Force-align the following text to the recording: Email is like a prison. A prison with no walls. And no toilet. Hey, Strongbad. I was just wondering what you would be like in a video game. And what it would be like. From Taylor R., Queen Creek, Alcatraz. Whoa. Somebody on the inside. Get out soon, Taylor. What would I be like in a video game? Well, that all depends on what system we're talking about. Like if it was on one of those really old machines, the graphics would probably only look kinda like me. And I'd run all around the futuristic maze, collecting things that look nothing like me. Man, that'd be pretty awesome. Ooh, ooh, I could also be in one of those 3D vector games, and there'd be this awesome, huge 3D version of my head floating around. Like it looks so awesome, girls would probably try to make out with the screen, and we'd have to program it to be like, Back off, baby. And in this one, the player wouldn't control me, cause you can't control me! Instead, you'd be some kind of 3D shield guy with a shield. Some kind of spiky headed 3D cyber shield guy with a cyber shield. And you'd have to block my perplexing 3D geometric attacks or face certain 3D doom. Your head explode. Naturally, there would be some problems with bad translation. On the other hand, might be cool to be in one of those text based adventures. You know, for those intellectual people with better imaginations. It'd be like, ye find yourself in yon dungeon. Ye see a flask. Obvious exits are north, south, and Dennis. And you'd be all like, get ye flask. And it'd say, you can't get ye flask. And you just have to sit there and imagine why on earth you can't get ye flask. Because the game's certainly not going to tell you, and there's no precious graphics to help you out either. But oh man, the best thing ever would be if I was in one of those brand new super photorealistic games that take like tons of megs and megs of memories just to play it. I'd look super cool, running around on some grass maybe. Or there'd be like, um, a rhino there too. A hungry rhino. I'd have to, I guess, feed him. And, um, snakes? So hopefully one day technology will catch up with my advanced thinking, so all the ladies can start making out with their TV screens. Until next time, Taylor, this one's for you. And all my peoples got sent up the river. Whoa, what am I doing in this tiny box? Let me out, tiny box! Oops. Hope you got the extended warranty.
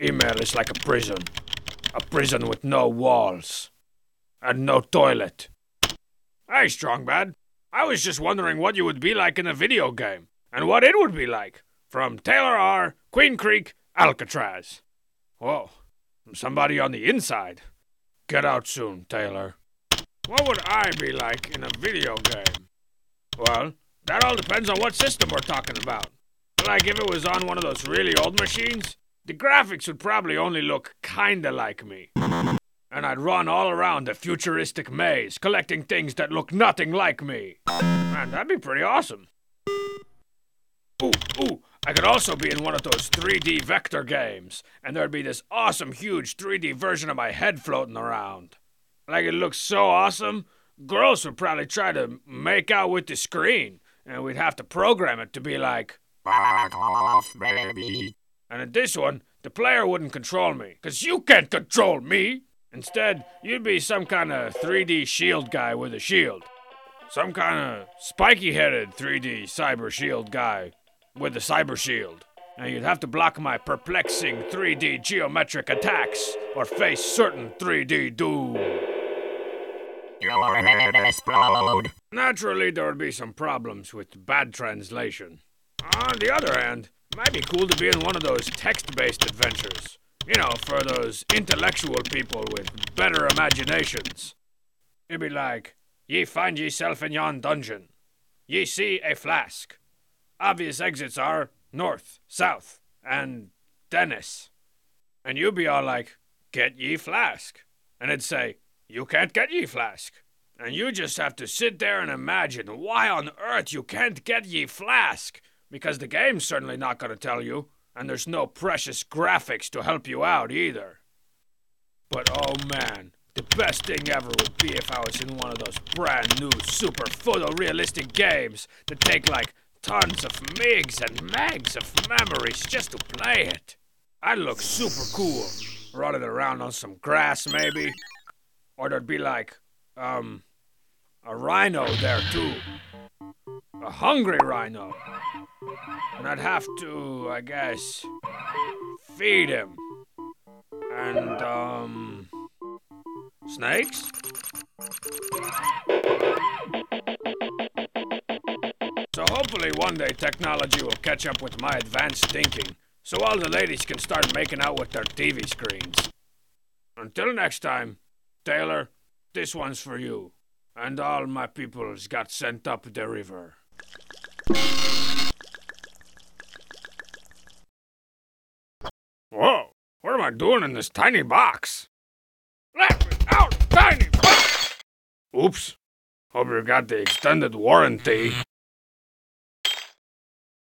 Email 0.00 0.40
is 0.40 0.54
like 0.54 0.70
a 0.70 0.74
prison. 0.74 1.18
A 1.94 2.00
prison 2.00 2.48
with 2.48 2.64
no 2.64 2.88
walls. 2.88 3.70
And 4.40 4.64
no 4.64 4.80
toilet. 4.80 5.48
Hey, 6.48 6.66
Strongbad. 6.66 7.34
I 7.72 7.84
was 7.84 8.02
just 8.02 8.20
wondering 8.20 8.58
what 8.58 8.76
you 8.76 8.84
would 8.84 9.00
be 9.00 9.14
like 9.14 9.38
in 9.38 9.46
a 9.46 9.54
video 9.54 9.90
game. 9.92 10.28
And 10.52 10.68
what 10.68 10.84
it 10.84 10.94
would 10.96 11.14
be 11.14 11.26
like. 11.26 11.62
From 11.88 12.18
Taylor 12.18 12.56
R., 12.56 12.94
Queen 13.10 13.36
Creek, 13.36 13.74
Alcatraz. 13.96 14.82
Whoa. 15.38 15.70
Somebody 16.34 16.78
on 16.78 16.92
the 16.92 17.08
inside. 17.08 17.62
Get 18.28 18.44
out 18.44 18.66
soon, 18.66 19.06
Taylor. 19.08 19.56
What 20.28 20.46
would 20.46 20.60
I 20.66 20.90
be 21.00 21.12
like 21.12 21.54
in 21.54 21.64
a 21.64 21.68
video 21.78 22.14
game? 22.16 22.68
Well, 23.36 23.72
that 24.06 24.24
all 24.24 24.36
depends 24.36 24.70
on 24.70 24.78
what 24.80 24.94
system 24.94 25.30
we're 25.30 25.38
talking 25.38 25.76
about. 25.82 26.06
Like 26.66 26.86
if 26.86 26.98
it 26.98 27.10
was 27.10 27.26
on 27.26 27.46
one 27.46 27.58
of 27.58 27.64
those 27.64 27.86
really 27.86 28.14
old 28.16 28.38
machines, 28.38 28.96
the 29.24 29.34
graphics 29.34 29.86
would 29.86 30.00
probably 30.00 30.36
only 30.36 30.62
look 30.62 30.94
kinda 31.02 31.50
like 31.52 31.84
me. 31.84 32.10
And 32.16 33.06
I'd 33.06 33.20
run 33.20 33.48
all 33.48 33.70
around 33.70 34.06
the 34.06 34.14
futuristic 34.14 34.90
maze, 34.90 35.38
collecting 35.38 35.82
things 35.82 36.14
that 36.16 36.30
look 36.30 36.52
nothing 36.52 36.92
like 36.92 37.22
me. 37.22 37.58
Man, 37.66 38.30
that'd 38.30 38.48
be 38.48 38.58
pretty 38.58 38.82
awesome. 38.82 39.28
Ooh, 41.02 41.10
ooh, 41.40 41.62
I 41.86 41.92
could 41.92 42.04
also 42.04 42.36
be 42.36 42.50
in 42.50 42.62
one 42.62 42.74
of 42.74 42.82
those 42.82 43.08
3D 43.10 43.64
vector 43.64 44.04
games, 44.04 44.62
and 44.84 44.94
there'd 44.94 45.10
be 45.10 45.22
this 45.22 45.42
awesome, 45.50 45.92
huge 45.92 46.36
3D 46.36 46.74
version 46.74 47.10
of 47.10 47.16
my 47.16 47.32
head 47.32 47.60
floating 47.60 47.96
around. 47.96 48.56
Like 49.08 49.24
it 49.24 49.34
looks 49.34 49.58
so 49.58 49.86
awesome, 49.86 50.46
girls 50.86 51.24
would 51.24 51.36
probably 51.36 51.66
try 51.66 51.92
to 51.92 52.20
make 52.26 52.70
out 52.70 52.90
with 52.90 53.06
the 53.06 53.16
screen, 53.16 53.80
and 54.06 54.22
we'd 54.22 54.36
have 54.36 54.54
to 54.56 54.64
program 54.64 55.18
it 55.18 55.32
to 55.32 55.40
be 55.40 55.58
like, 55.58 55.98
Back 56.24 56.72
off, 56.74 57.34
baby. 57.38 58.14
And 58.52 58.60
in 58.60 58.72
this 58.72 58.98
one, 58.98 59.22
the 59.40 59.50
player 59.50 59.86
wouldn't 59.86 60.12
control 60.12 60.52
me, 60.52 60.76
cause 60.82 61.02
you 61.02 61.22
can't 61.22 61.50
control 61.50 62.02
me! 62.02 62.42
Instead, 62.70 63.24
you'd 63.42 63.62
be 63.62 63.80
some 63.80 64.04
kind 64.04 64.30
of 64.30 64.54
3D 64.54 65.06
shield 65.06 65.50
guy 65.50 65.74
with 65.74 65.94
a 65.94 65.98
shield. 65.98 66.44
Some 67.10 67.32
kind 67.32 67.80
of 67.80 67.88
spiky 67.98 68.52
headed 68.52 68.90
3D 68.90 69.44
cyber 69.44 69.90
shield 69.90 70.30
guy 70.30 70.72
with 71.18 71.34
a 71.34 71.40
cyber 71.40 71.76
shield. 71.76 72.26
And 72.58 72.70
you'd 72.70 72.82
have 72.82 73.00
to 73.00 73.06
block 73.06 73.40
my 73.40 73.56
perplexing 73.56 74.42
3D 74.44 75.02
geometric 75.02 75.70
attacks 75.70 76.36
or 76.54 76.66
face 76.66 77.02
certain 77.02 77.52
3D 77.58 78.16
doom. 78.16 78.54
Your 80.20 80.56
head 80.56 80.94
explode. 80.94 81.90
Naturally, 82.12 82.70
there 82.70 82.86
would 82.86 82.98
be 82.98 83.12
some 83.12 83.32
problems 83.32 83.94
with 83.94 84.26
bad 84.26 84.52
translation. 84.52 85.40
On 85.96 86.18
the 86.18 86.32
other 86.32 86.58
hand, 86.58 86.90
might 87.16 87.32
be 87.32 87.40
cool 87.40 87.66
to 87.66 87.76
be 87.76 87.88
in 87.88 88.00
one 88.00 88.16
of 88.16 88.22
those 88.22 88.46
text 88.50 88.94
based 88.96 89.24
adventures. 89.24 89.98
You 90.26 90.34
know, 90.34 90.50
for 90.64 90.80
those 90.80 91.24
intellectual 91.34 92.02
people 92.10 92.44
with 92.52 92.70
better 92.94 93.26
imaginations. 93.26 94.34
It'd 95.08 95.20
be 95.20 95.28
like, 95.28 95.76
ye 96.06 96.24
find 96.24 96.58
yourself 96.58 97.02
in 97.02 97.12
yon 97.12 97.40
dungeon. 97.40 97.88
Ye 98.46 98.64
see 98.64 99.00
a 99.04 99.14
flask. 99.14 99.78
Obvious 100.38 100.80
exits 100.80 101.18
are 101.18 101.50
north, 101.72 102.20
south, 102.28 102.80
and 103.04 103.48
Dennis. 103.90 104.50
And 105.24 105.36
you'd 105.36 105.54
be 105.54 105.66
all 105.66 105.84
like, 105.84 106.16
get 106.50 106.78
ye 106.78 106.96
flask. 106.96 107.60
And 108.00 108.10
it'd 108.10 108.22
say, 108.22 108.56
you 108.88 109.06
can't 109.06 109.32
get 109.32 109.50
ye 109.50 109.66
flask. 109.66 110.12
And 110.58 110.74
you 110.74 110.92
just 110.92 111.16
have 111.16 111.34
to 111.36 111.46
sit 111.46 111.78
there 111.78 112.00
and 112.00 112.10
imagine 112.10 112.78
why 112.78 113.08
on 113.08 113.30
earth 113.42 113.72
you 113.72 113.82
can't 113.82 114.22
get 114.24 114.44
ye 114.46 114.66
flask. 114.66 115.40
Because 115.72 115.98
the 115.98 116.06
game's 116.06 116.44
certainly 116.44 116.76
not 116.76 116.98
going 116.98 117.10
to 117.10 117.16
tell 117.16 117.40
you, 117.40 117.68
and 117.96 118.08
there's 118.08 118.28
no 118.28 118.46
precious 118.46 119.02
graphics 119.02 119.70
to 119.70 119.82
help 119.82 120.06
you 120.06 120.22
out 120.22 120.52
either. 120.52 120.98
But 122.10 122.28
oh 122.30 122.54
man, 122.68 123.12
the 123.32 123.42
best 123.56 123.86
thing 123.86 124.06
ever 124.10 124.28
would 124.28 124.58
be 124.58 124.74
if 124.74 124.92
I 124.92 125.00
was 125.00 125.18
in 125.22 125.34
one 125.38 125.50
of 125.50 125.58
those 125.58 125.78
brand 125.94 126.38
new 126.38 126.50
super 126.66 127.04
photorealistic 127.04 128.12
games 128.12 128.68
that 128.88 129.00
take 129.00 129.30
like 129.30 129.54
tons 129.80 130.26
of 130.26 130.32
megs 130.32 131.00
and 131.00 131.32
megs 131.32 131.74
of 131.74 132.06
memories 132.06 132.60
just 132.68 132.90
to 132.90 132.98
play 132.98 133.46
it. 133.46 133.78
I'd 134.22 134.38
look 134.38 134.60
super 134.60 135.10
cool, 135.14 135.46
running 135.94 136.22
around 136.22 136.60
on 136.60 136.72
some 136.72 136.96
grass 136.96 137.46
maybe. 137.50 137.90
Or 138.76 138.90
there'd 138.90 139.06
be 139.06 139.16
like, 139.16 139.56
um, 139.96 140.42
a 141.24 141.34
rhino 141.34 141.86
there 141.94 142.20
too. 142.30 142.52
A 143.82 143.90
hungry 143.90 144.38
rhino. 144.42 144.94
I'd 146.26 146.38
have 146.38 146.66
to, 146.80 147.28
I 147.30 147.40
guess, 147.40 148.04
feed 149.16 149.48
him. 149.48 149.76
And, 150.94 151.42
um, 151.42 152.28
snakes? 153.48 154.10
So 159.14 159.24
hopefully 159.30 159.70
one 159.76 159.94
day 159.94 160.12
technology 160.16 160.82
will 160.82 160.90
catch 161.02 161.26
up 161.26 161.42
with 161.42 161.60
my 161.60 161.70
advanced 161.70 162.26
thinking, 162.26 162.76
so 163.02 163.18
all 163.18 163.38
the 163.38 163.48
ladies 163.48 163.84
can 163.84 163.98
start 163.98 164.34
making 164.34 164.60
out 164.60 164.78
with 164.78 164.90
their 164.90 165.04
TV 165.04 165.48
screens. 165.48 166.10
Until 166.96 167.32
next 167.34 167.60
time, 167.60 167.98
Taylor, 168.44 168.90
this 169.34 169.54
one's 169.54 169.80
for 169.80 169.98
you. 169.98 170.32
And 170.74 170.98
all 170.98 171.26
my 171.26 171.46
peoples 171.46 172.06
got 172.06 172.30
sent 172.30 172.66
up 172.66 172.92
the 172.92 173.08
river. 173.08 173.54
Whoa, 179.34 179.70
what 180.02 180.12
am 180.12 180.20
I 180.20 180.30
doing 180.30 180.62
in 180.62 180.74
this 180.74 180.90
tiny 180.90 181.22
box? 181.22 181.88
Let 182.78 183.00
me 183.10 183.16
out, 183.28 183.56
tiny 183.70 184.10
box! 184.10 184.74
Oops. 185.34 185.78
Hope 186.34 186.48
you 186.48 186.62
got 186.62 186.88
the 186.88 186.98
extended 186.98 187.54
warranty. 187.54 188.32